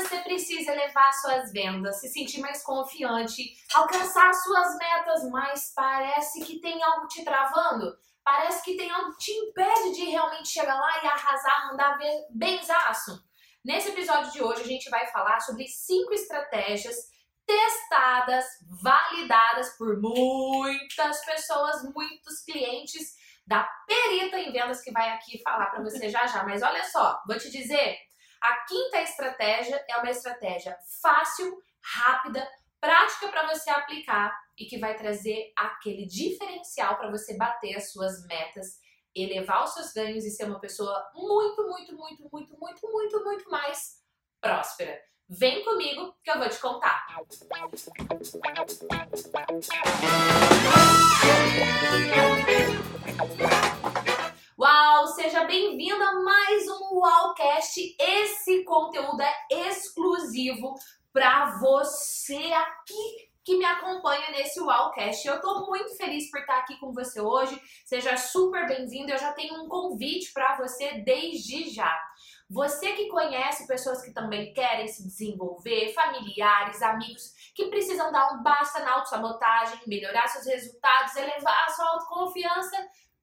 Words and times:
você 0.00 0.18
precisa 0.18 0.72
elevar 0.72 1.12
suas 1.12 1.52
vendas, 1.52 2.00
se 2.00 2.08
sentir 2.08 2.40
mais 2.40 2.62
confiante, 2.62 3.56
alcançar 3.72 4.32
suas 4.32 4.76
metas, 4.76 5.30
mas 5.30 5.72
parece 5.74 6.44
que 6.44 6.60
tem 6.60 6.82
algo 6.82 7.06
te 7.06 7.24
travando? 7.24 7.96
Parece 8.24 8.64
que 8.64 8.76
tem 8.76 8.90
algo 8.90 9.12
que 9.12 9.18
te 9.18 9.32
impede 9.32 9.94
de 9.94 10.04
realmente 10.06 10.48
chegar 10.48 10.74
lá 10.74 11.02
e 11.02 11.06
arrasar, 11.06 11.68
mandar 11.68 11.98
benzaço? 12.30 13.22
Nesse 13.64 13.90
episódio 13.90 14.32
de 14.32 14.42
hoje 14.42 14.62
a 14.62 14.66
gente 14.66 14.90
vai 14.90 15.06
falar 15.06 15.40
sobre 15.40 15.66
cinco 15.68 16.12
estratégias 16.12 16.96
testadas, 17.46 18.44
validadas 18.82 19.76
por 19.76 20.00
muitas 20.00 21.24
pessoas, 21.24 21.82
muitos 21.94 22.42
clientes 22.44 23.14
da 23.46 23.68
perita 23.86 24.38
em 24.38 24.50
vendas 24.50 24.82
que 24.82 24.90
vai 24.90 25.10
aqui 25.10 25.40
falar 25.42 25.66
para 25.66 25.82
você 25.82 26.08
já 26.08 26.26
já. 26.26 26.42
Mas 26.44 26.62
olha 26.62 26.82
só, 26.84 27.22
vou 27.26 27.38
te 27.38 27.50
dizer, 27.50 27.96
a 28.44 28.56
quinta 28.66 29.00
estratégia 29.00 29.82
é 29.88 29.96
uma 29.96 30.10
estratégia 30.10 30.76
fácil, 31.00 31.56
rápida, 31.82 32.46
prática 32.78 33.28
para 33.28 33.48
você 33.48 33.70
aplicar 33.70 34.38
e 34.58 34.66
que 34.66 34.78
vai 34.78 34.94
trazer 34.94 35.50
aquele 35.56 36.06
diferencial 36.06 36.98
para 36.98 37.10
você 37.10 37.38
bater 37.38 37.74
as 37.74 37.90
suas 37.90 38.26
metas, 38.26 38.78
elevar 39.16 39.64
os 39.64 39.72
seus 39.72 39.94
ganhos 39.94 40.26
e 40.26 40.30
ser 40.30 40.44
uma 40.44 40.60
pessoa 40.60 41.10
muito, 41.14 41.66
muito, 41.66 41.96
muito, 41.96 42.28
muito, 42.30 42.58
muito, 42.58 42.92
muito, 42.92 43.24
muito 43.24 43.50
mais 43.50 44.02
próspera. 44.42 45.00
Vem 45.26 45.64
comigo 45.64 46.14
que 46.22 46.30
eu 46.30 46.38
vou 46.38 46.48
te 46.50 46.60
contar. 46.60 47.06
Conteúdo 59.14 59.22
é 59.22 59.68
exclusivo 59.68 60.74
para 61.12 61.58
você 61.58 62.52
aqui 62.52 63.34
que 63.44 63.58
me 63.58 63.64
acompanha 63.64 64.30
nesse 64.30 64.58
Uaucast. 64.58 65.28
Eu 65.28 65.40
tô 65.40 65.66
muito 65.66 65.94
feliz 65.96 66.30
por 66.30 66.40
estar 66.40 66.58
aqui 66.58 66.78
com 66.78 66.92
você 66.92 67.20
hoje. 67.20 67.60
Seja 67.84 68.16
super 68.16 68.66
bem-vindo. 68.66 69.12
Eu 69.12 69.18
já 69.18 69.32
tenho 69.34 69.62
um 69.62 69.68
convite 69.68 70.32
para 70.32 70.56
você 70.56 71.02
desde 71.04 71.68
já. 71.68 71.94
Você 72.48 72.92
que 72.92 73.08
conhece 73.08 73.66
pessoas 73.66 74.02
que 74.02 74.12
também 74.12 74.52
querem 74.54 74.88
se 74.88 75.04
desenvolver, 75.04 75.92
familiares, 75.92 76.80
amigos 76.80 77.52
que 77.54 77.68
precisam 77.68 78.10
dar 78.10 78.32
um 78.32 78.42
basta 78.42 78.80
na 78.80 78.94
autossabotagem, 78.94 79.80
melhorar 79.86 80.26
seus 80.26 80.46
resultados, 80.46 81.14
elevar 81.16 81.66
a 81.66 81.70
sua 81.70 81.86
autoconfiança, 81.90 82.76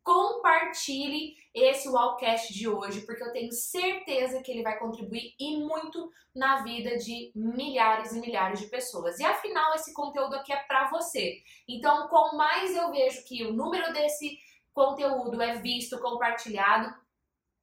compartilhe 0.04 1.36
esse 1.54 1.90
Wallcast 1.90 2.54
de 2.54 2.68
hoje, 2.68 3.02
porque 3.02 3.24
eu 3.24 3.32
tenho 3.32 3.52
certeza 3.52 4.42
que 4.42 4.52
ele 4.52 4.64
vai 4.64 4.78
contribuir 4.80 5.36
e 5.40 5.58
muito 5.58 6.10
na 6.34 6.64
vida 6.64 6.98
de 6.98 7.32
milhares 7.36 8.14
e 8.14 8.20
milhares 8.20 8.60
de 8.60 8.68
pessoas. 8.68 9.20
E 9.20 9.26
afinal, 9.26 9.74
esse 9.76 9.94
conteúdo 9.94 10.36
aqui 10.36 10.54
é 10.54 10.64
para 10.64 10.90
você. 10.90 11.42
Então, 11.68 12.08
com 12.08 12.36
mais 12.36 12.76
eu 12.76 12.92
vejo 12.92 13.24
que 13.26 13.46
o 13.46 13.54
número 13.54 13.92
desse 13.94 14.40
conteúdo 14.74 15.42
é 15.42 15.60
visto, 15.60 16.00
compartilhado, 16.00 16.96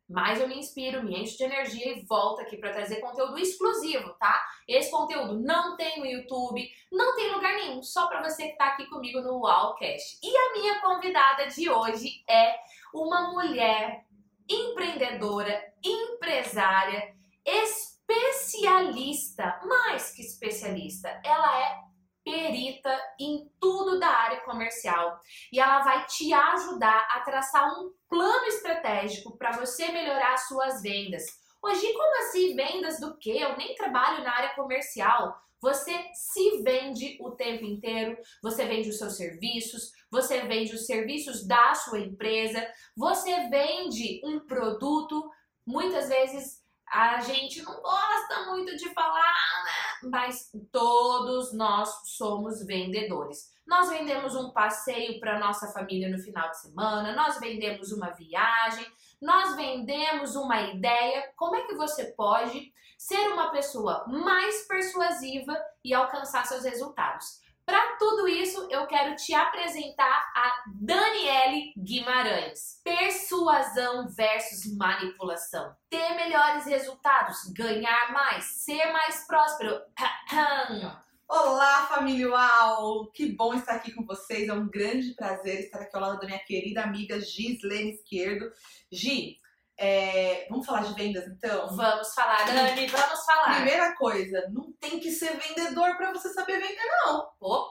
mais 0.09 0.41
eu 0.41 0.49
me 0.49 0.59
inspiro, 0.59 1.05
me 1.05 1.21
encho 1.21 1.37
de 1.37 1.45
energia 1.45 1.93
e 1.93 2.01
volto 2.07 2.41
aqui 2.41 2.57
para 2.57 2.73
trazer 2.73 2.97
conteúdo 2.97 3.39
exclusivo, 3.39 4.15
tá? 4.15 4.43
Esse 4.67 4.91
conteúdo 4.91 5.39
não 5.39 5.77
tem 5.77 5.99
no 5.99 6.07
YouTube, 6.07 6.67
não 6.91 7.15
tem 7.15 7.31
lugar 7.33 7.53
nenhum, 7.55 7.83
só 7.83 8.07
para 8.07 8.23
você 8.23 8.47
que 8.47 8.53
está 8.53 8.69
aqui 8.69 8.87
comigo 8.87 9.21
no 9.21 9.41
Wallcast. 9.41 10.19
E 10.23 10.35
a 10.35 10.53
minha 10.55 10.81
convidada 10.81 11.49
de 11.49 11.69
hoje 11.69 12.25
é 12.29 12.55
uma 12.95 13.31
mulher 13.33 14.07
empreendedora, 14.49 15.75
empresária, 15.85 17.15
especialista, 17.45 19.61
mais 19.65 20.13
que 20.13 20.23
especialista, 20.23 21.21
ela 21.23 21.61
é 21.61 21.81
perita 22.25 22.99
em 23.19 23.51
da 23.99 24.09
área 24.09 24.41
comercial 24.41 25.21
e 25.53 25.61
ela 25.61 25.81
vai 25.81 26.07
te 26.07 26.33
ajudar 26.33 27.07
a 27.11 27.21
traçar 27.21 27.67
um 27.79 27.93
plano 28.09 28.45
estratégico 28.47 29.37
para 29.37 29.53
você 29.53 29.89
melhorar 29.89 30.37
suas 30.37 30.83
vendas. 30.83 31.25
Hoje, 31.63 31.93
como 31.93 32.25
assim 32.25 32.55
vendas 32.55 33.01
do 33.01 33.17
que? 33.19 33.31
Eu 33.31 33.57
nem 33.57 33.75
trabalho 33.75 34.23
na 34.23 34.33
área 34.33 34.55
comercial. 34.55 35.37
Você 35.61 35.93
se 36.15 36.63
vende 36.63 37.19
o 37.21 37.33
tempo 37.33 37.65
inteiro, 37.65 38.17
você 38.41 38.65
vende 38.65 38.89
os 38.89 38.99
seus 38.99 39.17
serviços, 39.17 39.91
você 40.09 40.43
vende 40.43 40.73
os 40.73 40.87
serviços 40.87 41.45
da 41.47 41.75
sua 41.75 41.99
empresa, 41.99 42.65
você 42.97 43.49
vende 43.49 44.21
um 44.25 44.39
produto, 44.47 45.29
muitas 45.67 46.09
vezes 46.09 46.58
a 46.93 47.21
gente 47.21 47.63
não 47.63 47.81
gosta 47.81 48.47
muito 48.47 48.77
de 48.77 48.93
falar, 48.93 49.65
né? 49.65 50.11
Mas 50.11 50.51
todos 50.73 51.53
nós 51.53 51.91
somos 52.05 52.65
vendedores. 52.65 53.51
Nós 53.67 53.91
vendemos 53.91 54.35
um 54.35 54.51
passeio 54.51 55.21
para 55.21 55.39
nossa 55.39 55.71
família 55.73 56.09
no 56.09 56.23
final 56.23 56.49
de 56.51 56.61
semana, 56.61 57.15
nós 57.15 57.39
vendemos 57.39 57.93
uma 57.93 58.11
viagem, 58.11 58.87
nós 59.21 59.55
vendemos 59.57 60.37
uma 60.37 60.63
ideia. 60.63 61.31
Como 61.37 61.55
é 61.55 61.67
que 61.67 61.75
você 61.75 62.13
pode 62.13 62.73
ser 62.97 63.29
uma 63.29 63.51
pessoa 63.51 64.07
mais 64.09 64.67
persuasiva 64.67 65.55
e 65.85 65.93
alcançar 65.93 66.47
seus 66.47 66.65
resultados? 66.65 67.47
Para 67.69 67.99
tudo 67.99 68.27
isso, 68.27 68.67
eu 68.71 68.87
quero 68.87 69.15
te 69.15 69.35
apresentar 69.35 70.33
a 70.35 70.65
Daniele 70.75 71.75
Guimarães. 71.77 72.78
Persuasão 72.99 74.09
versus 74.09 74.77
manipulação. 74.77 75.73
Ter 75.89 76.17
melhores 76.17 76.67
resultados, 76.67 77.45
ganhar 77.53 78.13
mais, 78.13 78.45
ser 78.65 78.91
mais 78.91 79.25
próspero. 79.25 79.81
Olá, 81.29 81.87
família 81.87 82.29
Uau! 82.29 83.09
Que 83.13 83.37
bom 83.37 83.55
estar 83.55 83.75
aqui 83.75 83.93
com 83.93 84.05
vocês. 84.05 84.49
É 84.49 84.53
um 84.53 84.69
grande 84.69 85.15
prazer 85.15 85.61
estar 85.61 85.83
aqui 85.83 85.95
ao 85.95 86.03
lado 86.03 86.19
da 86.19 86.27
minha 86.27 86.41
querida 86.41 86.83
amiga 86.83 87.21
Gislene 87.21 87.93
Esquerdo. 87.93 88.51
Gi, 88.91 89.39
é, 89.79 90.49
vamos 90.51 90.67
falar 90.67 90.83
de 90.83 90.95
vendas 90.95 91.25
então? 91.29 91.69
Vamos 91.77 92.13
falar, 92.13 92.47
Dani, 92.47 92.89
vamos 92.89 93.25
falar. 93.25 93.55
Primeira 93.55 93.95
coisa, 93.95 94.51
não 94.51 94.73
tem 94.73 94.99
que 94.99 95.13
ser 95.13 95.37
vendedor 95.37 95.97
para 95.97 96.13
você 96.13 96.31
saber 96.31 96.59
vender, 96.59 96.85
não. 97.05 97.31
Opa! 97.39 97.68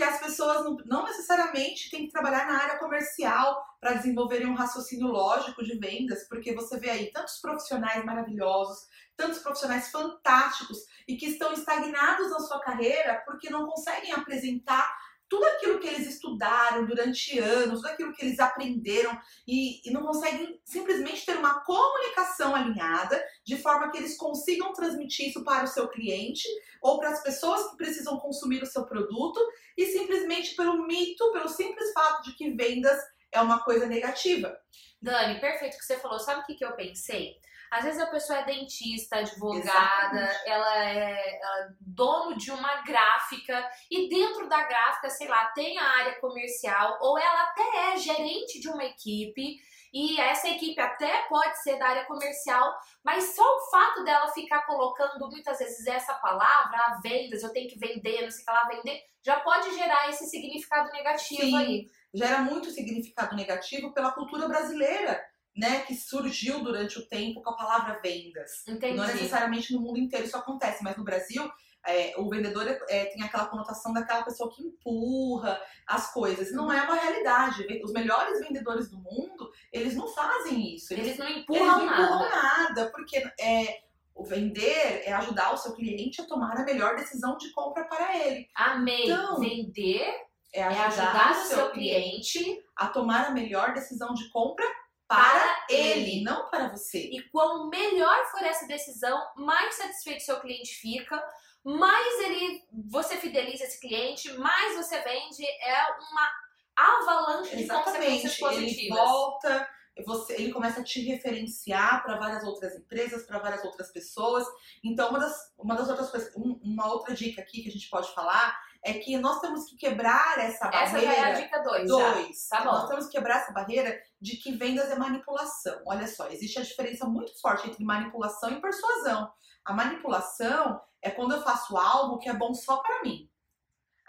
Porque 0.00 0.14
as 0.14 0.20
pessoas 0.20 0.64
não, 0.64 0.76
não 0.86 1.04
necessariamente 1.04 1.90
têm 1.90 2.06
que 2.06 2.10
trabalhar 2.10 2.46
na 2.46 2.62
área 2.62 2.78
comercial 2.78 3.62
para 3.78 3.92
desenvolverem 3.92 4.46
um 4.46 4.54
raciocínio 4.54 5.08
lógico 5.08 5.62
de 5.62 5.78
vendas, 5.78 6.26
porque 6.26 6.54
você 6.54 6.78
vê 6.78 6.88
aí 6.88 7.12
tantos 7.12 7.36
profissionais 7.36 8.02
maravilhosos, 8.02 8.88
tantos 9.14 9.40
profissionais 9.40 9.90
fantásticos 9.90 10.78
e 11.06 11.18
que 11.18 11.26
estão 11.26 11.52
estagnados 11.52 12.30
na 12.30 12.38
sua 12.38 12.62
carreira 12.62 13.22
porque 13.26 13.50
não 13.50 13.66
conseguem 13.66 14.12
apresentar 14.12 14.90
tudo 15.30 15.44
aquilo 15.44 15.78
que 15.78 15.86
eles 15.86 16.08
estudaram 16.08 16.84
durante 16.84 17.38
anos, 17.38 17.80
tudo 17.80 17.92
aquilo 17.92 18.12
que 18.12 18.24
eles 18.24 18.40
aprenderam 18.40 19.16
e, 19.46 19.88
e, 19.88 19.92
não 19.92 20.02
conseguem 20.02 20.60
simplesmente 20.64 21.24
ter 21.24 21.38
uma 21.38 21.60
comunicação 21.60 22.52
alinhada 22.52 23.24
de 23.44 23.56
forma 23.56 23.92
que 23.92 23.98
eles 23.98 24.16
consigam 24.16 24.72
transmitir 24.72 25.28
isso 25.28 25.44
para 25.44 25.64
o 25.64 25.68
seu 25.68 25.86
cliente 25.86 26.48
ou 26.82 26.98
para 26.98 27.10
as 27.10 27.22
pessoas 27.22 27.70
que 27.70 27.76
precisam 27.76 28.18
consumir 28.18 28.60
o 28.60 28.66
seu 28.66 28.84
produto 28.84 29.40
e 29.76 29.86
simplesmente 29.86 30.56
pelo 30.56 30.84
mito, 30.84 31.30
pelo 31.32 31.48
simples 31.48 31.92
fato 31.92 32.24
de 32.24 32.34
que 32.34 32.50
vendas 32.50 32.98
é 33.30 33.40
uma 33.40 33.62
coisa 33.62 33.86
negativa. 33.86 34.58
Dani, 35.00 35.40
perfeito 35.40 35.76
o 35.76 35.78
que 35.78 35.84
você 35.84 35.96
falou. 35.98 36.18
Sabe 36.18 36.40
o 36.40 36.44
que, 36.44 36.56
que 36.56 36.64
eu 36.64 36.72
pensei? 36.72 37.36
Às 37.70 37.84
vezes 37.84 38.00
a 38.00 38.06
pessoa 38.06 38.40
é 38.40 38.44
dentista, 38.44 39.16
advogada, 39.18 40.28
ela 40.44 40.84
é, 40.84 41.12
é 41.12 41.68
dono 41.80 42.36
de 42.36 42.50
uma 42.50 42.82
gráfica 42.82 43.70
e 43.88 44.08
dentro 44.08 44.48
da 44.48 44.62
gráfica, 44.64 45.08
sei 45.08 45.28
lá, 45.28 45.46
tem 45.46 45.78
a 45.78 45.98
área 45.98 46.20
comercial 46.20 46.98
ou 47.00 47.16
ela 47.16 47.42
até 47.44 47.92
é 47.92 47.96
gerente 47.96 48.60
de 48.60 48.68
uma 48.68 48.84
equipe 48.84 49.58
e 49.92 50.20
essa 50.20 50.48
equipe 50.48 50.80
até 50.80 51.22
pode 51.28 51.62
ser 51.62 51.78
da 51.78 51.86
área 51.86 52.04
comercial, 52.06 52.72
mas 53.04 53.34
só 53.34 53.42
o 53.42 53.70
fato 53.70 54.04
dela 54.04 54.32
ficar 54.32 54.62
colocando 54.62 55.28
muitas 55.28 55.58
vezes 55.58 55.86
essa 55.86 56.14
palavra, 56.14 56.76
a 56.76 56.86
ah, 56.86 57.00
vendas, 57.02 57.42
eu 57.42 57.52
tenho 57.52 57.68
que 57.68 57.78
vender, 57.78 58.22
não 58.22 58.30
sei 58.30 58.42
o 58.42 58.46
que 58.46 58.52
lá, 58.52 58.68
vender, 58.68 59.02
já 59.22 59.40
pode 59.40 59.74
gerar 59.74 60.08
esse 60.08 60.26
significado 60.26 60.90
negativo 60.92 61.42
Sim, 61.42 61.56
aí. 61.56 61.90
Gera 62.12 62.38
muito 62.38 62.70
significado 62.70 63.36
negativo 63.36 63.92
pela 63.92 64.12
cultura 64.12 64.48
brasileira 64.48 65.29
né, 65.56 65.80
que 65.80 65.94
surgiu 65.94 66.62
durante 66.62 66.98
o 66.98 67.06
tempo 67.08 67.42
com 67.42 67.50
a 67.50 67.56
palavra 67.56 68.00
vendas. 68.02 68.66
Entendi. 68.66 68.96
Não 68.96 69.06
necessariamente 69.06 69.72
no 69.72 69.80
mundo 69.80 69.98
inteiro 69.98 70.26
isso 70.26 70.36
acontece, 70.36 70.82
mas 70.82 70.96
no 70.96 71.04
Brasil 71.04 71.50
é, 71.86 72.14
o 72.18 72.28
vendedor 72.28 72.66
é, 72.88 73.06
tem 73.06 73.22
aquela 73.22 73.46
conotação 73.46 73.92
daquela 73.92 74.22
pessoa 74.22 74.50
que 74.50 74.62
empurra 74.62 75.60
as 75.86 76.12
coisas. 76.12 76.52
Não 76.52 76.70
é 76.70 76.82
uma 76.82 76.94
realidade. 76.94 77.66
Os 77.82 77.92
melhores 77.92 78.40
vendedores 78.40 78.90
do 78.90 78.98
mundo, 78.98 79.50
eles 79.72 79.94
não 79.94 80.06
fazem 80.08 80.74
isso. 80.74 80.92
Eles, 80.92 81.06
eles 81.06 81.18
não 81.18 81.28
empurram, 81.28 81.62
eles 81.62 81.74
não 81.74 81.84
empurram 81.84 82.30
nada. 82.30 82.68
nada. 82.68 82.90
porque 82.90 83.16
é, 83.40 83.80
o 84.14 84.24
vender 84.24 85.02
é 85.04 85.12
ajudar 85.14 85.54
o 85.54 85.56
seu 85.56 85.72
cliente 85.72 86.20
a 86.20 86.26
tomar 86.26 86.58
a 86.58 86.64
melhor 86.64 86.96
decisão 86.96 87.36
de 87.36 87.50
compra 87.52 87.84
para 87.84 88.16
ele. 88.18 88.46
Amei. 88.54 89.04
Então, 89.04 89.40
vender 89.40 90.30
é 90.52 90.64
ajudar, 90.64 90.82
é 90.82 90.86
ajudar 90.86 91.30
o 91.30 91.44
seu 91.46 91.70
cliente, 91.70 92.38
cliente 92.38 92.64
a 92.76 92.88
tomar 92.88 93.26
a 93.26 93.30
melhor 93.30 93.72
decisão 93.72 94.12
de 94.14 94.28
compra 94.30 94.66
para 95.10 95.66
ele, 95.68 96.22
não 96.22 96.48
para 96.48 96.68
você. 96.68 96.98
E 97.10 97.20
quanto 97.30 97.68
melhor 97.68 98.24
for 98.30 98.42
essa 98.44 98.64
decisão, 98.68 99.20
mais 99.36 99.74
satisfeito 99.74 100.22
seu 100.22 100.38
cliente 100.40 100.72
fica, 100.74 101.20
mais 101.64 102.20
ele 102.20 102.62
você 102.88 103.16
fideliza 103.16 103.64
esse 103.64 103.80
cliente, 103.80 104.32
mais 104.34 104.76
você 104.76 105.00
vende, 105.00 105.44
é 105.44 105.76
uma 106.12 106.30
avalanche 106.76 107.56
de 107.56 107.66
consequências 107.66 108.32
Exatamente. 108.38 108.56
Ele 108.56 108.68
positivas. 108.88 108.98
volta, 108.98 109.68
você, 110.06 110.32
ele 110.34 110.52
começa 110.52 110.80
a 110.80 110.84
te 110.84 111.00
referenciar 111.02 112.02
para 112.04 112.16
várias 112.16 112.44
outras 112.44 112.74
empresas, 112.76 113.24
para 113.26 113.40
várias 113.40 113.64
outras 113.64 113.90
pessoas. 113.92 114.46
Então, 114.82 115.10
uma 115.10 115.18
das, 115.18 115.52
uma 115.58 115.74
das 115.74 115.88
outras 115.88 116.08
coisas, 116.10 116.34
um- 116.36 116.58
uma 116.62 116.90
outra 116.92 117.14
dica 117.14 117.42
aqui 117.42 117.62
que 117.62 117.68
a 117.68 117.72
gente 117.72 117.90
pode 117.90 118.14
falar 118.14 118.56
é 118.82 118.94
que 118.94 119.16
nós 119.18 119.40
temos 119.40 119.64
que 119.66 119.76
quebrar 119.76 120.38
essa 120.38 120.68
Essa 120.68 120.92
barreira. 120.92 121.14
já 121.14 121.14
é 121.14 121.24
a 121.24 121.32
dica 121.32 121.58
2. 121.62 121.88
Dois. 121.88 122.48
Tá 122.48 122.60
bom. 122.64 122.72
Nós 122.72 122.88
temos 122.88 123.06
que 123.06 123.12
quebrar 123.12 123.42
essa 123.42 123.52
barreira 123.52 124.00
de 124.20 124.36
que 124.36 124.52
vendas 124.52 124.90
é 124.90 124.96
manipulação. 124.96 125.82
Olha 125.86 126.06
só, 126.06 126.28
existe 126.28 126.58
a 126.58 126.62
diferença 126.62 127.06
muito 127.06 127.38
forte 127.40 127.68
entre 127.68 127.84
manipulação 127.84 128.50
e 128.50 128.60
persuasão. 128.60 129.30
A 129.64 129.72
manipulação 129.74 130.80
é 131.02 131.10
quando 131.10 131.32
eu 131.34 131.42
faço 131.42 131.76
algo 131.76 132.18
que 132.18 132.28
é 132.28 132.32
bom 132.32 132.54
só 132.54 132.78
para 132.78 133.02
mim. 133.02 133.28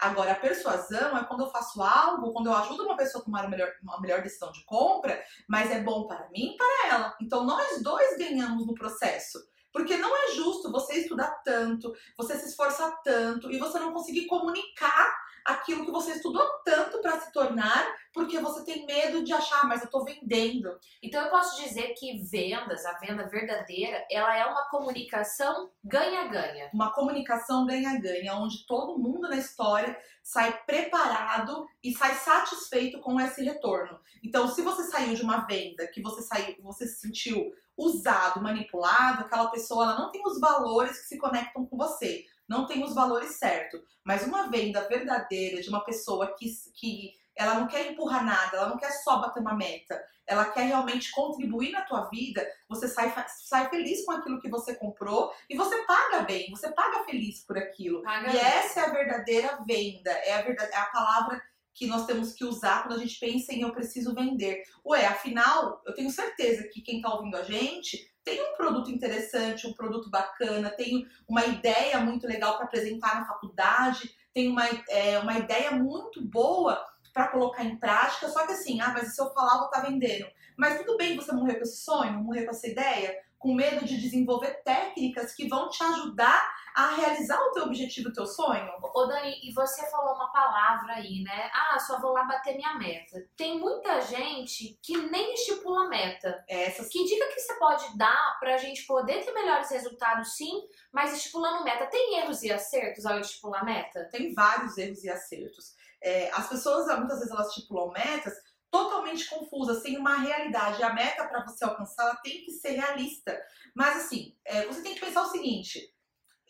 Agora, 0.00 0.32
a 0.32 0.36
persuasão 0.36 1.16
é 1.16 1.24
quando 1.24 1.44
eu 1.44 1.50
faço 1.50 1.80
algo, 1.80 2.32
quando 2.32 2.46
eu 2.48 2.56
ajudo 2.56 2.82
uma 2.84 2.96
pessoa 2.96 3.22
a 3.22 3.24
tomar 3.24 3.42
uma 3.42 3.50
melhor, 3.50 3.72
uma 3.82 4.00
melhor 4.00 4.20
decisão 4.20 4.50
de 4.50 4.64
compra, 4.64 5.22
mas 5.48 5.70
é 5.70 5.80
bom 5.80 6.08
para 6.08 6.28
mim 6.30 6.54
e 6.54 6.56
para 6.56 6.88
ela. 6.88 7.16
Então, 7.20 7.44
nós 7.44 7.80
dois 7.82 8.18
ganhamos 8.18 8.66
no 8.66 8.74
processo. 8.74 9.38
Porque 9.72 9.96
não 9.96 10.14
é 10.14 10.32
justo 10.34 10.70
você 10.70 11.00
estudar 11.00 11.30
tanto, 11.44 11.94
você 12.16 12.38
se 12.38 12.48
esforçar 12.48 13.02
tanto 13.02 13.50
e 13.50 13.58
você 13.58 13.78
não 13.78 13.92
conseguir 13.92 14.26
comunicar 14.26 15.16
aquilo 15.44 15.84
que 15.84 15.90
você 15.90 16.12
estudou 16.12 16.46
tanto 16.64 17.00
para 17.00 17.20
se 17.20 17.32
tornar, 17.32 17.86
porque 18.12 18.38
você 18.38 18.64
tem 18.64 18.86
medo 18.86 19.24
de 19.24 19.32
achar, 19.32 19.62
"Ah, 19.62 19.66
mas 19.66 19.82
eu 19.82 19.90
tô 19.90 20.04
vendendo. 20.04 20.78
Então 21.02 21.22
eu 21.22 21.30
posso 21.30 21.60
dizer 21.62 21.94
que 21.94 22.22
vendas, 22.24 22.84
a 22.84 22.98
venda 22.98 23.28
verdadeira, 23.28 24.04
ela 24.10 24.36
é 24.36 24.44
uma 24.44 24.68
comunicação 24.68 25.70
ganha-ganha. 25.84 26.70
Uma 26.72 26.92
comunicação 26.92 27.66
ganha-ganha, 27.66 28.34
onde 28.34 28.66
todo 28.66 28.98
mundo 28.98 29.28
na 29.28 29.36
história 29.36 29.98
sai 30.22 30.60
preparado 30.64 31.66
e 31.82 31.92
sai 31.94 32.14
satisfeito 32.14 33.00
com 33.00 33.20
esse 33.20 33.42
retorno. 33.42 33.98
Então, 34.22 34.46
se 34.48 34.62
você 34.62 34.84
saiu 34.84 35.14
de 35.14 35.22
uma 35.22 35.46
venda 35.46 35.86
que 35.88 36.00
você 36.00 36.22
saiu, 36.22 36.56
você 36.62 36.86
se 36.86 37.00
sentiu 37.00 37.52
usado, 37.76 38.40
manipulado, 38.42 39.22
aquela 39.22 39.50
pessoa 39.50 39.84
ela 39.84 39.98
não 39.98 40.10
tem 40.10 40.22
os 40.24 40.38
valores 40.38 41.00
que 41.00 41.06
se 41.08 41.18
conectam 41.18 41.66
com 41.66 41.76
você, 41.76 42.24
não 42.52 42.66
tem 42.66 42.84
os 42.84 42.94
valores 42.94 43.38
certos. 43.38 43.80
Mas 44.04 44.24
uma 44.26 44.48
venda 44.50 44.86
verdadeira 44.88 45.60
de 45.60 45.68
uma 45.68 45.84
pessoa 45.84 46.34
que, 46.38 46.46
que 46.74 47.12
ela 47.36 47.54
não 47.54 47.66
quer 47.66 47.90
empurrar 47.90 48.24
nada, 48.24 48.56
ela 48.56 48.68
não 48.68 48.76
quer 48.76 48.90
só 48.90 49.20
bater 49.20 49.40
uma 49.40 49.56
meta, 49.56 50.00
ela 50.26 50.44
quer 50.44 50.64
realmente 50.64 51.10
contribuir 51.12 51.72
na 51.72 51.82
tua 51.82 52.08
vida, 52.08 52.46
você 52.68 52.86
sai, 52.86 53.12
sai 53.48 53.68
feliz 53.70 54.04
com 54.04 54.12
aquilo 54.12 54.40
que 54.40 54.50
você 54.50 54.74
comprou 54.76 55.32
e 55.48 55.56
você 55.56 55.82
paga 55.84 56.20
bem, 56.22 56.50
você 56.50 56.70
paga 56.72 57.04
feliz 57.04 57.44
por 57.44 57.56
aquilo. 57.56 58.02
Paga 58.02 58.28
E 58.28 58.32
bem. 58.32 58.40
essa 58.40 58.80
é 58.80 58.84
a 58.84 58.92
verdadeira 58.92 59.58
venda, 59.66 60.10
é 60.10 60.34
a, 60.34 60.42
verdade, 60.42 60.72
é 60.72 60.76
a 60.76 60.86
palavra 60.86 61.42
que 61.74 61.86
nós 61.86 62.04
temos 62.04 62.34
que 62.34 62.44
usar 62.44 62.82
quando 62.82 62.98
a 62.98 63.02
gente 63.02 63.18
pensa 63.18 63.52
em 63.52 63.62
eu 63.62 63.72
preciso 63.72 64.14
vender. 64.14 64.62
Ué, 64.84 65.06
afinal, 65.06 65.80
eu 65.86 65.94
tenho 65.94 66.10
certeza 66.10 66.68
que 66.68 66.82
quem 66.82 66.96
está 66.96 67.14
ouvindo 67.14 67.36
a 67.36 67.42
gente 67.42 68.11
tem 68.24 68.40
um 68.42 68.56
produto 68.56 68.90
interessante, 68.90 69.66
um 69.66 69.72
produto 69.72 70.10
bacana, 70.10 70.70
tem 70.70 71.06
uma 71.28 71.44
ideia 71.44 71.98
muito 72.00 72.26
legal 72.26 72.56
para 72.56 72.66
apresentar 72.66 73.16
na 73.16 73.26
faculdade, 73.26 74.14
tem 74.32 74.48
uma, 74.48 74.64
é, 74.88 75.18
uma 75.18 75.38
ideia 75.38 75.72
muito 75.72 76.24
boa 76.24 76.84
para 77.12 77.28
colocar 77.28 77.64
em 77.64 77.76
prática, 77.76 78.28
só 78.28 78.46
que 78.46 78.52
assim, 78.52 78.80
ah, 78.80 78.92
mas 78.92 79.14
se 79.14 79.20
eu 79.20 79.32
falar, 79.32 79.54
eu 79.54 79.58
vou 79.58 79.66
estar 79.66 79.82
vendendo. 79.82 80.26
Mas 80.56 80.78
tudo 80.78 80.96
bem 80.96 81.16
você 81.16 81.32
morrer 81.32 81.56
com 81.56 81.62
esse 81.62 81.82
sonho, 81.82 82.22
morrer 82.22 82.44
com 82.44 82.50
essa 82.50 82.66
ideia, 82.66 83.14
com 83.38 83.54
medo 83.54 83.84
de 83.84 84.00
desenvolver 84.00 84.62
técnicas 84.62 85.34
que 85.34 85.48
vão 85.48 85.68
te 85.68 85.82
ajudar 85.82 86.54
a 86.74 86.94
realizar 86.94 87.38
o 87.40 87.50
teu 87.52 87.64
objetivo, 87.64 88.08
o 88.08 88.12
teu 88.12 88.26
sonho. 88.26 88.70
Ô 88.82 89.06
Dani, 89.06 89.38
e 89.42 89.52
você 89.52 89.88
falou 89.90 90.14
uma 90.14 90.32
palavra 90.32 90.94
aí, 90.94 91.22
né? 91.22 91.50
Ah, 91.52 91.78
só 91.78 92.00
vou 92.00 92.12
lá 92.12 92.24
bater 92.24 92.56
minha 92.56 92.74
meta. 92.78 93.26
Tem 93.36 93.58
muita 93.58 94.00
gente 94.00 94.78
que 94.82 94.96
nem 94.96 95.34
estipula 95.34 95.88
meta. 95.88 96.44
Essas 96.48 96.88
Que 96.88 97.04
dica 97.04 97.26
que 97.28 97.40
você 97.40 97.54
pode 97.58 97.96
dar 97.96 98.38
pra 98.38 98.56
gente 98.56 98.86
poder 98.86 99.24
ter 99.24 99.32
melhores 99.32 99.70
resultados, 99.70 100.36
sim, 100.36 100.62
mas 100.92 101.14
estipulando 101.14 101.64
meta? 101.64 101.86
Tem 101.86 102.18
erros 102.18 102.42
e 102.42 102.52
acertos 102.52 103.06
ao 103.06 103.18
estipular 103.18 103.64
meta? 103.64 104.08
tem 104.10 104.34
vários 104.34 104.76
erros 104.78 105.02
e 105.04 105.10
acertos. 105.10 105.74
É, 106.02 106.30
as 106.32 106.48
pessoas, 106.48 106.86
muitas 106.98 107.18
vezes, 107.18 107.32
elas 107.32 107.48
estipulam 107.48 107.90
metas 107.90 108.34
totalmente 108.70 109.28
confusas, 109.28 109.82
sem 109.82 109.98
uma 109.98 110.16
realidade. 110.16 110.82
A 110.82 110.92
meta, 110.92 111.26
para 111.26 111.44
você 111.44 111.64
alcançar, 111.64 112.04
ela 112.04 112.16
tem 112.16 112.44
que 112.44 112.50
ser 112.52 112.70
realista. 112.70 113.38
Mas, 113.74 114.04
assim, 114.04 114.34
é, 114.44 114.66
você 114.66 114.82
tem 114.82 114.94
que 114.94 115.00
pensar 115.00 115.22
o 115.22 115.30
seguinte: 115.30 115.94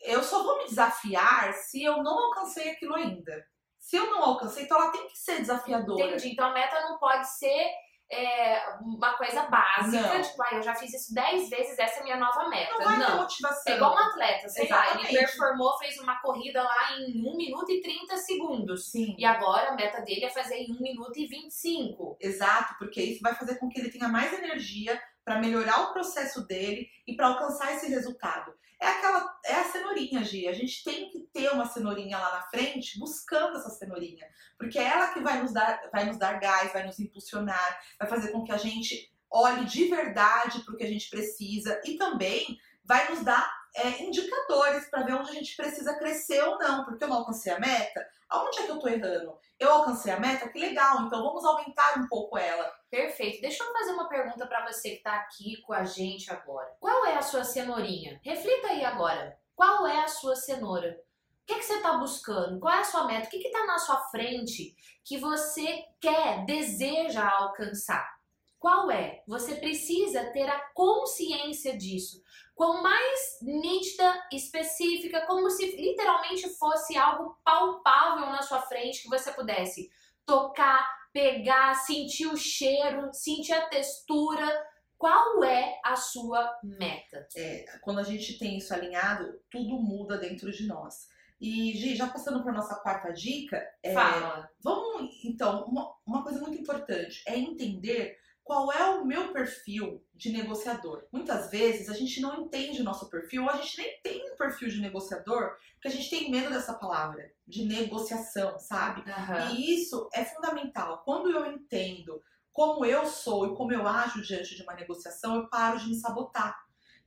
eu 0.03 0.23
só 0.23 0.43
vou 0.43 0.59
me 0.59 0.65
desafiar 0.65 1.53
se 1.53 1.83
eu 1.83 2.03
não 2.03 2.17
alcancei 2.25 2.69
aquilo 2.71 2.95
ainda. 2.95 3.45
Se 3.79 3.97
eu 3.97 4.05
não 4.09 4.23
alcancei, 4.23 4.63
então 4.63 4.81
ela 4.81 4.91
tem 4.91 5.07
que 5.07 5.17
ser 5.17 5.39
desafiadora. 5.39 6.05
Entendi. 6.05 6.31
Então 6.31 6.47
a 6.47 6.53
meta 6.53 6.79
não 6.81 6.97
pode 6.97 7.27
ser 7.27 7.69
é, 8.09 8.77
uma 8.79 9.17
coisa 9.17 9.43
básica, 9.43 10.13
Não. 10.13 10.21
tipo, 10.21 10.41
ah, 10.43 10.49
eu 10.53 10.61
já 10.61 10.75
fiz 10.75 10.93
isso 10.93 11.13
10 11.13 11.49
vezes, 11.49 11.79
essa 11.79 11.97
é 11.97 11.99
a 11.99 12.03
minha 12.03 12.17
nova 12.17 12.47
meta. 12.47 12.73
Não 12.73 12.85
vai 12.85 12.97
ter 12.97 13.09
Não. 13.09 13.17
motivação. 13.17 13.73
É 13.73 13.75
igual 13.75 13.93
um 13.93 13.97
atleta, 13.97 14.49
sei 14.49 14.69
lá, 14.69 14.91
ele 14.91 15.01
Exatamente. 15.01 15.17
performou, 15.17 15.77
fez 15.79 15.97
uma 15.97 16.21
corrida 16.21 16.61
lá 16.61 16.97
em 16.99 17.27
1 17.27 17.35
minuto 17.37 17.71
e 17.71 17.81
30 17.81 18.17
segundos. 18.17 18.91
Sim. 18.91 19.15
E 19.17 19.25
agora 19.25 19.69
a 19.69 19.75
meta 19.75 20.01
dele 20.01 20.25
é 20.25 20.29
fazer 20.29 20.55
em 20.55 20.71
1 20.71 20.79
minuto 20.79 21.17
e 21.17 21.25
25. 21.25 22.17
Exato, 22.19 22.75
porque 22.77 23.01
isso 23.01 23.21
vai 23.21 23.33
fazer 23.33 23.55
com 23.55 23.67
que 23.67 23.79
ele 23.79 23.91
tenha 23.91 24.07
mais 24.07 24.31
energia 24.31 25.01
para 25.25 25.39
melhorar 25.39 25.81
o 25.81 25.93
processo 25.93 26.45
dele 26.45 26.87
e 27.07 27.15
para 27.15 27.27
alcançar 27.27 27.73
esse 27.73 27.87
resultado. 27.87 28.53
É 28.83 28.89
aquela, 28.89 29.39
é 29.45 29.55
a 29.55 29.63
cenourinha, 29.63 30.23
Gi. 30.25 30.45
A 30.45 30.53
gente 30.53 30.83
tem 30.83 31.09
que 31.09 31.19
ter 31.31 31.49
uma 31.53 31.65
cenourinha 31.65 32.17
lá 32.17 32.33
na 32.33 32.41
frente, 32.41 32.99
buscando 32.99 33.57
essa 33.57 33.69
cenourinha, 33.69 34.27
porque 34.57 34.77
é 34.77 34.83
ela 34.83 35.13
que 35.13 35.21
vai 35.21 35.41
nos 35.41 35.53
dar, 35.53 35.89
vai 35.89 36.05
nos 36.05 36.17
dar 36.17 36.37
gás, 36.37 36.73
vai 36.73 36.85
nos 36.85 36.99
impulsionar, 36.99 37.79
vai 37.97 38.09
fazer 38.09 38.33
com 38.33 38.43
que 38.43 38.51
a 38.51 38.57
gente 38.57 39.09
olhe 39.31 39.63
de 39.63 39.85
verdade 39.85 40.59
para 40.65 40.73
o 40.73 40.77
que 40.77 40.83
a 40.83 40.89
gente 40.89 41.09
precisa 41.09 41.81
e 41.85 41.95
também 41.95 42.59
vai 42.83 43.09
nos 43.09 43.23
dar 43.23 43.62
é, 43.75 44.03
indicadores 44.03 44.89
para 44.89 45.03
ver 45.03 45.13
onde 45.13 45.31
a 45.31 45.33
gente 45.33 45.55
precisa 45.55 45.97
crescer 45.97 46.41
ou 46.43 46.57
não, 46.57 46.85
porque 46.85 47.03
eu 47.03 47.07
não 47.07 47.17
alcancei 47.17 47.51
a 47.51 47.59
meta. 47.59 48.05
Aonde 48.29 48.59
é 48.59 48.63
que 48.63 48.71
eu 48.71 48.79
tô 48.79 48.87
errando? 48.87 49.37
Eu 49.59 49.71
alcancei 49.71 50.11
a 50.11 50.19
meta? 50.19 50.49
Que 50.49 50.59
legal, 50.59 51.01
então 51.01 51.23
vamos 51.23 51.45
aumentar 51.45 51.97
um 51.99 52.07
pouco 52.07 52.37
ela. 52.37 52.71
Perfeito. 52.89 53.41
Deixa 53.41 53.63
eu 53.63 53.73
fazer 53.73 53.91
uma 53.91 54.09
pergunta 54.09 54.45
pra 54.47 54.65
você 54.65 54.91
que 54.91 55.03
tá 55.03 55.15
aqui 55.15 55.61
com 55.61 55.73
a 55.73 55.83
gente 55.83 56.31
agora. 56.31 56.75
Qual 56.79 57.05
é 57.05 57.15
a 57.15 57.21
sua 57.21 57.43
cenourinha? 57.43 58.19
Reflita 58.23 58.67
aí 58.67 58.83
agora. 58.83 59.37
Qual 59.55 59.85
é 59.87 60.03
a 60.03 60.07
sua 60.07 60.35
cenoura? 60.35 60.99
O 61.43 61.45
que, 61.45 61.55
que 61.55 61.65
você 61.65 61.75
está 61.75 61.97
buscando? 61.97 62.59
Qual 62.59 62.73
é 62.73 62.79
a 62.79 62.85
sua 62.85 63.05
meta? 63.05 63.27
O 63.27 63.29
que 63.29 63.37
está 63.37 63.65
na 63.65 63.77
sua 63.77 63.97
frente 64.09 64.75
que 65.03 65.17
você 65.17 65.83
quer, 65.99 66.45
deseja 66.45 67.29
alcançar? 67.29 68.12
Qual 68.63 68.89
é? 68.89 69.21
Você 69.27 69.55
precisa 69.55 70.31
ter 70.31 70.47
a 70.47 70.57
consciência 70.73 71.77
disso. 71.77 72.23
Quanto 72.55 72.81
mais 72.81 73.39
nítida, 73.41 74.23
específica, 74.31 75.25
como 75.25 75.49
se 75.49 75.75
literalmente 75.75 76.47
fosse 76.57 76.95
algo 76.95 77.37
palpável 77.43 78.27
na 78.27 78.41
sua 78.41 78.61
frente 78.61 79.03
que 79.03 79.09
você 79.09 79.33
pudesse 79.33 79.91
tocar, 80.25 80.89
pegar, 81.11 81.75
sentir 81.75 82.27
o 82.27 82.37
cheiro, 82.37 83.13
sentir 83.13 83.51
a 83.51 83.67
textura. 83.67 84.47
Qual 84.97 85.43
é 85.43 85.81
a 85.83 85.97
sua 85.97 86.57
meta? 86.63 87.27
É, 87.35 87.65
quando 87.81 87.99
a 87.99 88.03
gente 88.03 88.39
tem 88.39 88.59
isso 88.59 88.73
alinhado, 88.73 89.41
tudo 89.51 89.75
muda 89.75 90.17
dentro 90.17 90.49
de 90.53 90.65
nós. 90.65 91.09
E, 91.37 91.73
Gi, 91.73 91.97
já 91.97 92.07
passando 92.07 92.41
para 92.41 92.53
nossa 92.53 92.75
quarta 92.75 93.11
dica, 93.11 93.61
é, 93.83 93.93
Fala. 93.93 94.49
vamos 94.63 95.21
então, 95.25 95.65
uma, 95.65 95.93
uma 96.07 96.23
coisa 96.23 96.39
muito 96.39 96.57
importante 96.57 97.21
é 97.27 97.37
entender 97.37 98.23
qual 98.43 98.71
é 98.71 98.89
o 98.89 99.05
meu 99.05 99.31
perfil 99.31 100.03
de 100.13 100.31
negociador. 100.31 101.05
Muitas 101.11 101.49
vezes 101.49 101.89
a 101.89 101.93
gente 101.93 102.19
não 102.19 102.41
entende 102.41 102.81
o 102.81 102.83
nosso 102.83 103.09
perfil, 103.09 103.43
ou 103.43 103.49
a 103.49 103.55
gente 103.57 103.77
nem 103.77 104.01
tem 104.01 104.31
um 104.31 104.35
perfil 104.35 104.67
de 104.67 104.81
negociador, 104.81 105.55
porque 105.73 105.87
a 105.87 105.91
gente 105.91 106.09
tem 106.09 106.29
medo 106.29 106.49
dessa 106.49 106.73
palavra, 106.73 107.31
de 107.47 107.65
negociação, 107.65 108.59
sabe? 108.59 109.09
Aham. 109.09 109.53
E 109.53 109.81
isso 109.81 110.09
é 110.13 110.25
fundamental. 110.25 111.03
Quando 111.05 111.31
eu 111.31 111.45
entendo 111.45 112.21
como 112.51 112.85
eu 112.85 113.05
sou 113.05 113.47
e 113.47 113.55
como 113.55 113.73
eu 113.73 113.87
ajo 113.87 114.21
diante 114.21 114.55
de 114.55 114.61
uma 114.63 114.75
negociação, 114.75 115.35
eu 115.35 115.49
paro 115.49 115.79
de 115.79 115.87
me 115.87 115.95
sabotar. 115.95 116.55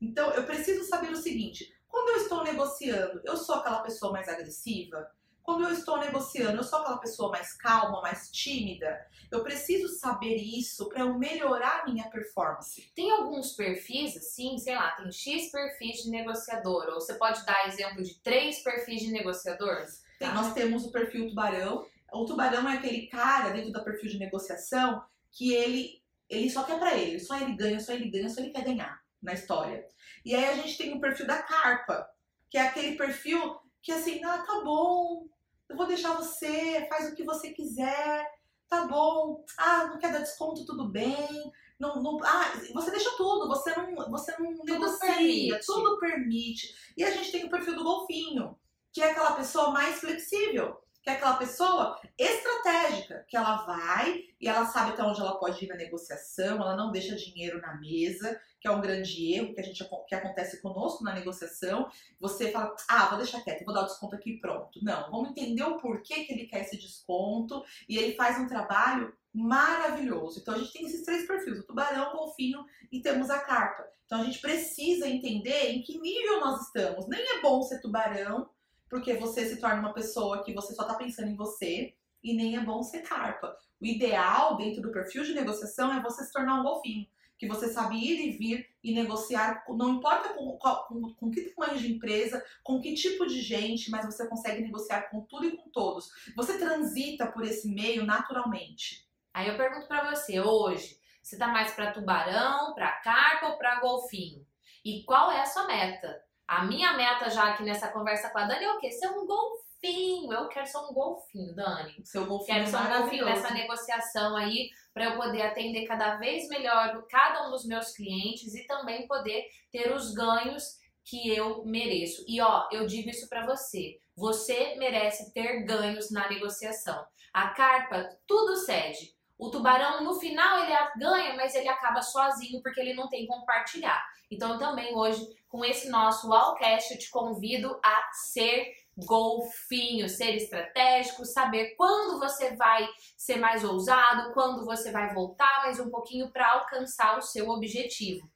Então, 0.01 0.31
eu 0.33 0.45
preciso 0.45 0.85
saber 0.85 1.11
o 1.11 1.17
seguinte: 1.17 1.73
quando 1.87 2.11
eu 2.11 2.17
estou 2.17 2.43
negociando, 2.43 3.21
eu 3.25 3.37
sou 3.37 3.57
aquela 3.57 3.83
pessoa 3.83 4.13
mais 4.13 4.29
agressiva? 4.29 5.07
Quando 5.47 5.63
eu 5.63 5.71
estou 5.71 5.99
negociando, 5.99 6.57
eu 6.59 6.65
sou 6.65 6.81
aquela 6.81 6.99
pessoa 6.99 7.31
mais 7.31 7.53
calma, 7.57 8.03
mais 8.03 8.29
tímida? 8.33 9.07
Eu 9.31 9.45
preciso 9.45 9.87
saber 9.97 10.35
isso 10.35 10.89
para 10.89 11.03
eu 11.03 11.17
melhorar 11.17 11.83
a 11.83 11.85
minha 11.87 12.11
performance. 12.11 12.83
Tem 12.97 13.13
alguns 13.13 13.53
perfis, 13.53 14.17
assim, 14.17 14.59
sei 14.59 14.75
lá, 14.75 14.91
tem 14.91 15.11
X 15.13 15.53
perfis 15.53 16.03
de 16.03 16.11
negociador, 16.11 16.87
ou 16.89 16.95
você 17.01 17.15
pode 17.15 17.47
dar 17.47 17.69
exemplo 17.69 18.03
de 18.03 18.17
três 18.23 18.59
perfis 18.65 19.01
de 19.03 19.13
negociadores? 19.13 20.03
Tem- 20.19 20.35
Nós 20.35 20.53
temos 20.53 20.85
o 20.85 20.91
perfil 20.91 21.29
tubarão. 21.29 21.87
O 22.13 22.25
tubarão 22.25 22.69
é 22.69 22.79
aquele 22.79 23.07
cara 23.07 23.51
dentro 23.51 23.71
da 23.71 23.85
perfil 23.85 24.11
de 24.11 24.19
negociação 24.19 25.01
que 25.31 25.55
ele 25.55 26.03
ele 26.29 26.51
só 26.51 26.65
quer 26.65 26.77
para 26.81 26.97
ele, 26.97 27.21
só 27.21 27.37
ele 27.37 27.53
ganha, 27.55 27.79
só 27.79 27.93
ele 27.93 28.11
ganha, 28.11 28.29
só 28.29 28.41
ele 28.41 28.51
quer 28.51 28.65
ganhar 28.65 29.01
na 29.23 29.33
história. 29.33 29.87
E 30.25 30.35
aí 30.35 30.45
a 30.45 30.55
gente 30.57 30.77
tem 30.77 30.93
o 30.93 31.01
perfil 31.01 31.25
da 31.25 31.41
carpa, 31.41 32.05
que 32.51 32.59
é 32.59 32.63
aquele 32.63 32.97
perfil 32.97 33.61
que 33.81 33.93
assim, 33.93 34.25
ah, 34.25 34.39
tá 34.39 34.61
bom, 34.65 35.29
eu 35.69 35.77
vou 35.77 35.87
deixar 35.87 36.15
você, 36.15 36.87
faz 36.89 37.11
o 37.11 37.15
que 37.15 37.25
você 37.25 37.51
quiser, 37.51 38.31
tá 38.69 38.87
bom, 38.87 39.45
ah, 39.59 39.87
não 39.87 39.99
quer 39.99 40.13
dar 40.13 40.21
desconto, 40.21 40.65
tudo 40.65 40.89
bem. 40.89 41.53
Não, 41.79 42.03
não, 42.03 42.19
ah, 42.25 42.53
você 42.73 42.91
deixa 42.91 43.11
tudo, 43.17 43.49
você 43.49 43.75
não, 43.77 44.11
você 44.11 44.35
não 44.39 44.55
tudo 44.55 44.65
negocia, 44.65 44.99
permite. 44.99 45.67
tudo 45.67 45.99
permite. 45.99 46.93
E 46.97 47.05
a 47.05 47.11
gente 47.11 47.31
tem 47.31 47.45
o 47.45 47.51
perfil 47.51 47.77
do 47.77 47.85
golfinho, 47.85 48.57
que 48.93 49.03
é 49.03 49.11
aquela 49.11 49.33
pessoa 49.33 49.71
mais 49.73 50.01
flexível 50.01 50.81
que 51.07 51.11
é 51.11 51.13
aquela 51.13 51.37
pessoa 51.37 52.01
estratégica, 52.19 53.25
que 53.29 53.37
ela 53.37 53.65
vai 53.65 54.25
e 54.41 54.49
ela 54.49 54.67
sabe 54.67 54.91
até 54.91 55.05
onde 55.05 55.21
ela 55.21 55.39
pode 55.39 55.65
ir 55.65 55.69
na 55.69 55.77
negociação, 55.77 56.57
ela 56.57 56.75
não 56.75 56.91
deixa 56.91 57.15
dinheiro 57.15 57.61
na 57.61 57.77
mesa, 57.77 58.41
que 58.61 58.67
é 58.67 58.71
um 58.73 58.81
grande 58.81 59.33
erro 59.33 59.55
que, 59.55 59.61
a 59.61 59.63
gente, 59.63 59.89
que 60.09 60.15
acontece 60.17 60.61
conosco 60.61 61.05
na 61.05 61.15
negociação. 61.15 61.89
Você 62.19 62.51
fala, 62.51 62.75
ah, 62.89 63.07
vou 63.07 63.19
deixar 63.19 63.41
quieto, 63.43 63.65
vou 63.65 63.73
dar 63.73 63.83
o 63.83 63.87
desconto 63.87 64.17
aqui 64.17 64.41
pronto. 64.41 64.81
Não, 64.83 65.09
vamos 65.09 65.31
entender 65.31 65.63
o 65.63 65.79
porquê 65.79 66.25
que 66.25 66.33
ele 66.33 66.47
quer 66.47 66.63
esse 66.63 66.77
desconto 66.77 67.63
e 67.89 67.97
ele 67.97 68.17
faz 68.17 68.41
um 68.41 68.49
trabalho 68.49 69.17
maravilhoso. 69.33 70.41
Então 70.41 70.55
a 70.55 70.59
gente 70.59 70.73
tem 70.73 70.87
esses 70.87 71.05
três 71.05 71.25
perfis, 71.25 71.61
o 71.61 71.67
tubarão, 71.69 72.09
o 72.09 72.17
golfinho 72.17 72.65
e 72.91 73.01
temos 73.01 73.31
a 73.31 73.39
carpa. 73.39 73.87
Então 74.07 74.23
a 74.23 74.25
gente 74.25 74.41
precisa 74.41 75.07
entender 75.07 75.71
em 75.71 75.83
que 75.83 76.01
nível 76.01 76.41
nós 76.41 76.63
estamos. 76.63 77.07
Nem 77.07 77.21
é 77.21 77.41
bom 77.41 77.63
ser 77.63 77.81
tubarão, 77.81 78.51
porque 78.89 79.15
você 79.15 79.49
se 79.49 79.61
torna 79.61 79.81
uma 79.81 79.93
pessoa 79.93 80.43
que 80.43 80.53
você 80.53 80.75
só 80.75 80.83
está 80.83 80.95
pensando 80.95 81.29
em 81.29 81.37
você 81.37 81.95
e 82.23 82.35
nem 82.35 82.57
é 82.57 82.61
bom 82.61 82.83
ser 82.83 83.03
carpa. 83.03 83.57
O 83.81 83.87
ideal 83.87 84.57
dentro 84.57 84.83
do 84.83 84.93
perfil 84.93 85.25
de 85.25 85.35
negociação 85.35 85.93
é 85.93 86.03
você 86.03 86.25
se 86.25 86.33
tornar 86.33 86.61
um 86.61 86.63
golfinho, 86.63 87.07
que 87.39 87.47
você 87.47 87.69
sabe 87.69 87.97
ir 87.97 88.29
e 88.29 88.31
vir 88.31 88.67
e 88.83 88.95
negociar, 88.95 89.65
não 89.69 89.97
importa 89.97 90.31
com, 90.31 90.57
com, 90.59 91.15
com 91.15 91.31
que 91.31 91.43
tamanho 91.51 91.79
de 91.79 91.93
empresa, 91.93 92.43
com 92.63 92.81
que 92.81 92.95
tipo 92.95 93.27
de 93.27 93.41
gente, 93.41 93.91
mas 93.91 94.07
você 94.07 94.27
consegue 94.27 94.63
negociar 94.63 95.11
com 95.11 95.21
tudo 95.23 95.47
e 95.47 95.57
com 95.57 95.69
todos. 95.71 96.09
Você 96.35 96.59
transita 96.59 97.27
por 97.27 97.45
esse 97.45 97.69
meio 97.69 98.07
naturalmente. 98.07 99.07
Aí 99.35 99.49
eu 99.49 99.57
pergunto 99.57 99.87
para 99.87 100.15
você 100.15 100.41
hoje, 100.41 100.99
você 101.23 101.37
tá 101.37 101.49
mais 101.49 101.73
para 101.73 101.93
tubarão, 101.93 102.75
para 102.75 102.93
carpa 103.03 103.49
ou 103.49 103.59
para 103.59 103.81
golfinho? 103.81 104.47
E 104.85 105.03
qual 105.05 105.31
é 105.31 105.41
a 105.41 105.47
sua 105.47 105.67
meta? 105.67 106.23
A 106.47 106.65
minha 106.65 106.97
meta 106.97 107.29
já 107.29 107.51
aqui 107.51 107.65
nessa 107.65 107.89
conversa 107.89 108.31
com 108.31 108.39
a 108.39 108.45
Dani 108.45 108.65
é 108.65 108.73
o 108.73 108.79
quê? 108.79 108.91
Ser 108.91 109.09
um 109.09 109.27
golfinho. 109.27 110.33
Eu 110.33 110.49
quero 110.49 110.67
ser 110.67 110.79
um 110.79 110.93
golfinho, 110.93 111.55
Dani. 111.55 111.95
Seu 112.05 112.25
golfinho 112.25 112.59
Quero 112.59 112.67
ser 112.71 112.77
um 112.77 113.01
golfinho 113.01 113.25
nessa 113.25 113.53
negociação 113.53 114.37
aí 114.37 114.71
para 114.95 115.07
eu 115.07 115.17
poder 115.17 115.43
atender 115.43 115.87
cada 115.87 116.17
vez 116.17 116.49
melhor 116.49 117.05
cada 117.11 117.49
um 117.49 117.51
dos 117.51 117.67
meus 117.67 117.93
clientes 117.93 118.55
e 118.55 118.67
também 118.67 119.07
poder 119.09 119.45
ter 119.73 119.93
os 119.93 120.15
ganhos 120.15 120.79
que 121.05 121.29
eu 121.29 121.65
mereço. 121.65 122.25
E 122.29 122.41
ó, 122.41 122.69
eu 122.71 122.87
digo 122.87 123.11
isso 123.11 123.29
para 123.29 123.45
você. 123.45 123.99
Você 124.17 124.77
merece 124.77 125.33
ter 125.33 125.65
ganhos 125.65 126.11
na 126.11 126.29
negociação. 126.29 127.05
A 127.33 127.51
carpa 127.51 128.09
tudo 128.27 128.57
cede. 128.57 129.15
O 129.39 129.51
tubarão, 129.51 130.03
no 130.03 130.19
final, 130.19 130.61
ele 130.61 130.73
ganha, 130.97 131.35
mas 131.37 131.55
ele 131.55 131.69
acaba 131.69 132.01
sozinho 132.01 132.63
porque 132.63 132.81
ele 132.81 132.95
não 132.95 133.09
tem 133.09 133.27
compartilhar. 133.27 134.03
Então, 134.31 134.59
também 134.59 134.95
hoje, 134.95 135.27
com 135.49 135.65
esse 135.65 135.89
nosso 135.89 136.29
Wallcast, 136.29 136.93
eu 136.93 136.99
te 136.99 137.11
convido 137.11 137.79
a 137.85 138.11
ser 138.13 138.73
golfinho, 138.97 140.09
ser 140.09 140.35
estratégico, 140.37 141.25
saber 141.27 141.75
quando 141.77 142.19
você 142.19 142.57
vai 142.57 142.89
ser 143.17 143.37
mais 143.37 143.63
ousado, 143.63 144.33
quando 144.33 144.65
você 144.65 144.91
vai 144.91 145.13
voltar 145.13 145.65
mais 145.65 145.79
um 145.79 145.91
pouquinho 145.91 146.31
para 146.33 146.53
alcançar 146.53 147.19
o 147.19 147.23
seu 147.23 147.51
objetivo. 147.51 148.27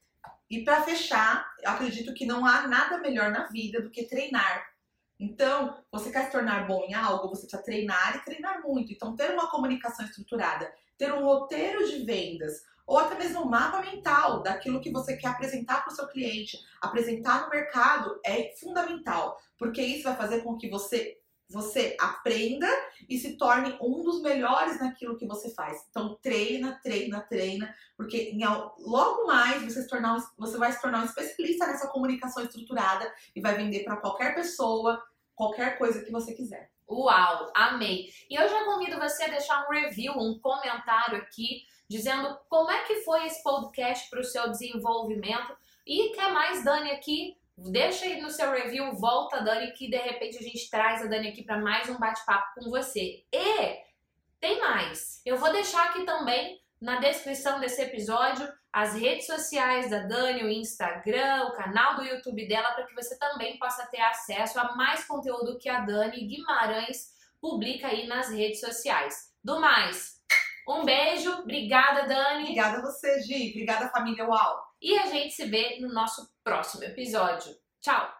E 0.51 0.63
para 0.65 0.83
fechar, 0.83 1.49
acredito 1.65 2.13
que 2.13 2.27
não 2.27 2.45
há 2.45 2.67
nada 2.67 2.99
melhor 2.99 3.31
na 3.31 3.47
vida 3.47 3.81
do 3.81 3.91
que 3.91 4.05
treinar. 4.05 4.69
Então, 5.19 5.83
você 5.93 6.11
quer 6.11 6.27
se 6.27 6.33
tornar 6.33 6.67
bom 6.67 6.83
em 6.85 6.95
algo, 6.95 7.29
você 7.29 7.43
precisa 7.43 7.63
treinar 7.63 8.17
e 8.17 8.25
treinar 8.25 8.63
muito. 8.63 8.93
Então, 8.93 9.15
ter 9.15 9.33
uma 9.33 9.51
comunicação 9.51 10.05
estruturada, 10.05 10.73
ter 11.01 11.15
um 11.15 11.25
roteiro 11.25 11.89
de 11.89 12.05
vendas, 12.05 12.63
ou 12.87 12.99
até 12.99 13.17
mesmo 13.17 13.41
um 13.41 13.49
mapa 13.49 13.81
mental 13.81 14.43
daquilo 14.43 14.83
que 14.83 14.93
você 14.93 15.17
quer 15.17 15.29
apresentar 15.29 15.83
para 15.83 15.91
o 15.91 15.97
seu 15.97 16.07
cliente, 16.09 16.59
apresentar 16.79 17.45
no 17.45 17.49
mercado 17.49 18.21
é 18.23 18.55
fundamental, 18.61 19.39
porque 19.59 19.81
isso 19.81 20.05
vai 20.05 20.15
fazer 20.15 20.43
com 20.43 20.59
que 20.59 20.69
você 20.69 21.17
você 21.53 21.97
aprenda 21.99 22.69
e 23.09 23.19
se 23.19 23.37
torne 23.37 23.77
um 23.81 24.05
dos 24.05 24.23
melhores 24.23 24.79
naquilo 24.79 25.17
que 25.17 25.27
você 25.27 25.53
faz. 25.53 25.85
Então 25.91 26.17
treina, 26.23 26.79
treina, 26.81 27.21
treina, 27.23 27.75
porque 27.97 28.31
em, 28.33 28.45
logo 28.79 29.27
mais 29.27 29.61
você, 29.65 29.85
tornar, 29.89 30.17
você 30.39 30.57
vai 30.57 30.71
se 30.71 30.81
tornar 30.81 31.03
um 31.03 31.07
especialista 31.07 31.67
nessa 31.67 31.89
comunicação 31.89 32.45
estruturada 32.45 33.13
e 33.35 33.41
vai 33.41 33.57
vender 33.57 33.83
para 33.83 33.97
qualquer 33.97 34.33
pessoa, 34.33 35.03
qualquer 35.35 35.77
coisa 35.77 36.05
que 36.05 36.13
você 36.13 36.35
quiser. 36.35 36.71
Uau, 36.91 37.53
amei! 37.55 38.13
E 38.29 38.35
eu 38.35 38.49
já 38.49 38.65
convido 38.65 38.99
você 38.99 39.23
a 39.23 39.29
deixar 39.29 39.65
um 39.65 39.71
review, 39.71 40.13
um 40.19 40.41
comentário 40.41 41.19
aqui, 41.19 41.65
dizendo 41.89 42.37
como 42.49 42.69
é 42.69 42.83
que 42.83 42.97
foi 43.03 43.27
esse 43.27 43.41
podcast 43.45 44.11
para 44.11 44.19
o 44.19 44.25
seu 44.25 44.51
desenvolvimento. 44.51 45.57
E 45.87 46.09
quer 46.11 46.33
mais, 46.33 46.65
Dani, 46.65 46.91
aqui? 46.91 47.39
Deixa 47.57 48.07
aí 48.07 48.21
no 48.21 48.31
seu 48.31 48.51
review, 48.51 48.93
volta, 48.97 49.41
Dani, 49.41 49.71
que 49.73 49.89
de 49.89 49.99
repente 49.99 50.39
a 50.39 50.43
gente 50.43 50.69
traz 50.69 51.03
a 51.03 51.07
Dani 51.07 51.29
aqui 51.29 51.45
para 51.45 51.59
mais 51.59 51.89
um 51.89 51.99
bate-papo 51.99 52.55
com 52.57 52.71
você. 52.71 53.25
E 53.33 53.79
tem 54.41 54.59
mais. 54.59 55.23
Eu 55.25 55.37
vou 55.37 55.53
deixar 55.53 55.91
aqui 55.91 56.05
também 56.05 56.61
na 56.81 56.99
descrição 56.99 57.61
desse 57.61 57.83
episódio 57.83 58.51
as 58.73 58.95
redes 58.95 59.27
sociais 59.27 59.91
da 59.91 60.07
Dani, 60.07 60.45
o 60.45 60.49
Instagram, 60.49 61.47
o 61.47 61.53
canal 61.53 61.97
do 61.97 62.05
YouTube 62.05 62.47
dela, 62.47 62.71
para 62.73 62.87
que 62.87 62.95
você 62.95 63.19
também 63.19 63.59
possa 63.59 63.87
ter 63.87 64.01
acesso 64.01 64.59
a 64.61 64.77
mais 64.77 65.05
conteúdo 65.05 65.59
que 65.59 65.69
a 65.69 65.81
Dani 65.81 66.27
Guimarães 66.27 67.11
publica 67.41 67.89
aí 67.89 68.07
nas 68.07 68.31
redes 68.31 68.61
sociais. 68.61 69.31
Do 69.43 69.61
mais, 69.61 70.21
um 70.69 70.85
beijo, 70.85 71.33
obrigada 71.41 72.07
Dani. 72.07 72.43
Obrigada 72.43 72.79
a 72.79 72.83
você, 72.83 73.21
Gi, 73.23 73.51
obrigada 73.51 73.89
família 73.89 74.29
UAU. 74.29 74.61
E 74.81 74.97
a 74.99 75.07
gente 75.07 75.35
se 75.35 75.47
vê 75.47 75.79
no 75.81 75.93
nosso 75.93 76.31
próximo 76.45 76.85
episódio. 76.85 77.55
Tchau! 77.81 78.20